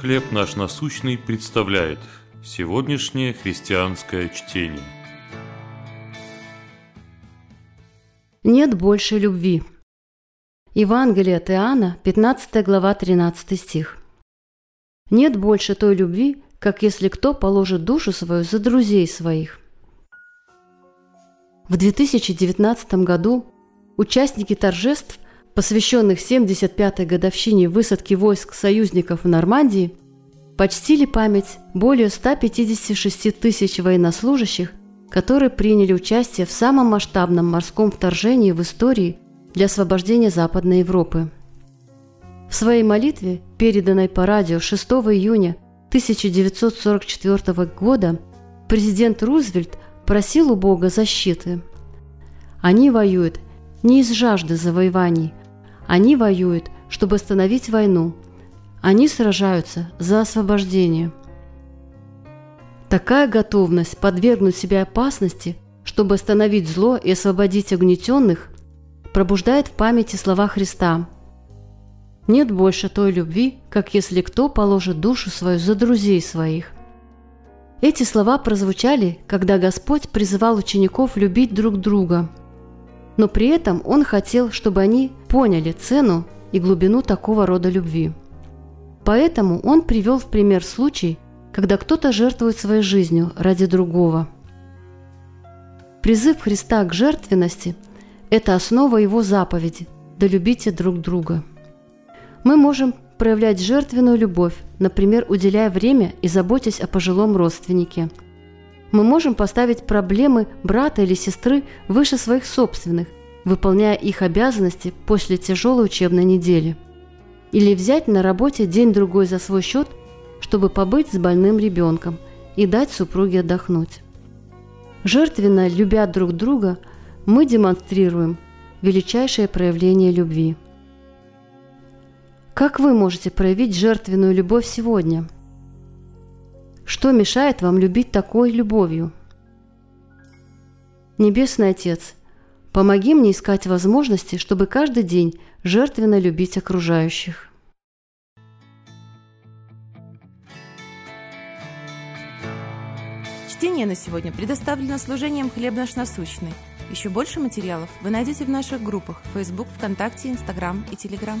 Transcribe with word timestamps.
«Хлеб 0.00 0.30
наш 0.30 0.56
насущный» 0.56 1.16
представляет 1.16 1.98
сегодняшнее 2.44 3.32
христианское 3.32 4.28
чтение. 4.28 4.84
Нет 8.44 8.74
больше 8.74 9.18
любви. 9.18 9.62
Евангелие 10.74 11.38
от 11.38 11.48
Иоанна, 11.50 11.96
15 12.04 12.62
глава, 12.62 12.92
13 12.94 13.58
стих. 13.58 13.96
Нет 15.10 15.38
больше 15.38 15.74
той 15.74 15.94
любви, 15.94 16.44
как 16.58 16.82
если 16.82 17.08
кто 17.08 17.32
положит 17.32 17.84
душу 17.84 18.12
свою 18.12 18.44
за 18.44 18.58
друзей 18.58 19.08
своих. 19.08 19.60
В 21.70 21.78
2019 21.78 22.94
году 22.96 23.46
участники 23.96 24.54
торжеств 24.54 25.18
посвященных 25.56 26.18
75-й 26.18 27.06
годовщине 27.06 27.70
высадки 27.70 28.12
войск 28.12 28.52
союзников 28.52 29.24
в 29.24 29.28
Нормандии, 29.28 29.94
почтили 30.58 31.06
память 31.06 31.58
более 31.72 32.10
156 32.10 33.40
тысяч 33.40 33.78
военнослужащих, 33.78 34.72
которые 35.08 35.48
приняли 35.48 35.94
участие 35.94 36.46
в 36.46 36.50
самом 36.50 36.88
масштабном 36.88 37.50
морском 37.50 37.90
вторжении 37.90 38.52
в 38.52 38.60
истории 38.60 39.18
для 39.54 39.64
освобождения 39.64 40.28
Западной 40.28 40.80
Европы. 40.80 41.30
В 42.50 42.54
своей 42.54 42.82
молитве, 42.82 43.40
переданной 43.56 44.10
по 44.10 44.26
радио 44.26 44.60
6 44.60 44.84
июня 44.84 45.56
1944 45.88 47.66
года, 47.80 48.20
президент 48.68 49.22
Рузвельт 49.22 49.78
просил 50.04 50.52
у 50.52 50.56
Бога 50.56 50.90
защиты. 50.90 51.62
Они 52.60 52.90
воюют 52.90 53.40
не 53.82 54.00
из 54.00 54.10
жажды 54.10 54.56
завоеваний, 54.56 55.32
они 55.86 56.16
воюют, 56.16 56.70
чтобы 56.88 57.16
остановить 57.16 57.68
войну. 57.68 58.14
Они 58.82 59.08
сражаются 59.08 59.90
за 59.98 60.20
освобождение. 60.20 61.12
Такая 62.88 63.26
готовность 63.26 63.98
подвергнуть 63.98 64.56
себя 64.56 64.82
опасности, 64.82 65.56
чтобы 65.84 66.14
остановить 66.14 66.68
зло 66.68 66.96
и 66.96 67.12
освободить 67.12 67.72
угнетенных, 67.72 68.48
пробуждает 69.12 69.68
в 69.68 69.72
памяти 69.72 70.16
слова 70.16 70.46
Христа. 70.46 71.08
«Нет 72.28 72.50
больше 72.50 72.88
той 72.88 73.12
любви, 73.12 73.60
как 73.70 73.94
если 73.94 74.20
кто 74.20 74.48
положит 74.48 75.00
душу 75.00 75.30
свою 75.30 75.58
за 75.58 75.74
друзей 75.74 76.20
своих». 76.20 76.72
Эти 77.80 78.02
слова 78.04 78.38
прозвучали, 78.38 79.18
когда 79.26 79.58
Господь 79.58 80.08
призывал 80.08 80.56
учеников 80.56 81.16
любить 81.16 81.54
друг 81.54 81.78
друга– 81.78 82.28
но 83.16 83.28
при 83.28 83.48
этом 83.48 83.82
он 83.84 84.04
хотел, 84.04 84.50
чтобы 84.50 84.80
они 84.80 85.12
поняли 85.28 85.72
цену 85.72 86.24
и 86.52 86.60
глубину 86.60 87.02
такого 87.02 87.46
рода 87.46 87.68
любви. 87.68 88.12
Поэтому 89.04 89.60
он 89.60 89.82
привел 89.82 90.18
в 90.18 90.26
пример 90.26 90.64
случай, 90.64 91.18
когда 91.52 91.76
кто-то 91.76 92.12
жертвует 92.12 92.58
своей 92.58 92.82
жизнью 92.82 93.32
ради 93.36 93.66
другого. 93.66 94.28
Призыв 96.02 96.40
Христа 96.40 96.84
к 96.84 96.92
жертвенности– 96.92 97.74
это 98.30 98.54
основа 98.54 98.98
его 98.98 99.22
заповеди 99.22 99.88
«Да 100.18 100.26
любите 100.26 100.70
друг 100.70 101.00
друга». 101.00 101.42
Мы 102.44 102.56
можем 102.56 102.94
проявлять 103.18 103.60
жертвенную 103.60 104.18
любовь, 104.18 104.54
например, 104.78 105.24
уделяя 105.28 105.70
время 105.70 106.12
и 106.22 106.28
заботясь 106.28 106.80
о 106.80 106.86
пожилом 106.86 107.36
родственнике– 107.36 108.10
мы 108.92 109.02
можем 109.02 109.34
поставить 109.34 109.86
проблемы 109.86 110.46
брата 110.62 111.02
или 111.02 111.14
сестры 111.14 111.64
выше 111.88 112.16
своих 112.16 112.46
собственных, 112.46 113.08
выполняя 113.44 113.94
их 113.94 114.22
обязанности 114.22 114.92
после 115.06 115.36
тяжелой 115.36 115.86
учебной 115.86 116.24
недели. 116.24 116.76
Или 117.52 117.74
взять 117.74 118.08
на 118.08 118.22
работе 118.22 118.66
день-другой 118.66 119.26
за 119.26 119.38
свой 119.38 119.62
счет, 119.62 119.88
чтобы 120.40 120.68
побыть 120.68 121.12
с 121.12 121.18
больным 121.18 121.58
ребенком 121.58 122.18
и 122.54 122.66
дать 122.66 122.90
супруге 122.90 123.40
отдохнуть. 123.40 124.02
Жертвенно 125.04 125.68
любя 125.68 126.06
друг 126.06 126.32
друга, 126.32 126.78
мы 127.24 127.46
демонстрируем 127.46 128.38
величайшее 128.82 129.48
проявление 129.48 130.12
любви. 130.12 130.56
Как 132.54 132.80
вы 132.80 132.94
можете 132.94 133.30
проявить 133.30 133.76
жертвенную 133.76 134.34
любовь 134.34 134.66
сегодня– 134.66 135.26
что 136.86 137.10
мешает 137.10 137.62
вам 137.62 137.78
любить 137.78 138.12
такой 138.12 138.50
любовью? 138.52 139.12
Небесный 141.18 141.70
Отец, 141.70 142.14
помоги 142.72 143.12
мне 143.12 143.32
искать 143.32 143.66
возможности, 143.66 144.36
чтобы 144.36 144.66
каждый 144.66 145.02
день 145.02 145.40
жертвенно 145.64 146.18
любить 146.18 146.56
окружающих. 146.56 147.48
Чтение 153.50 153.86
на 153.86 153.96
сегодня 153.96 154.30
предоставлено 154.30 154.98
служением 154.98 155.50
«Хлеб 155.50 155.74
наш 155.74 155.96
насущный». 155.96 156.52
Еще 156.90 157.08
больше 157.08 157.40
материалов 157.40 157.90
вы 158.00 158.10
найдете 158.10 158.44
в 158.44 158.48
наших 158.48 158.80
группах 158.82 159.20
Facebook, 159.34 159.66
ВКонтакте, 159.76 160.30
Instagram 160.30 160.84
и 160.92 160.94
Telegram. 160.94 161.40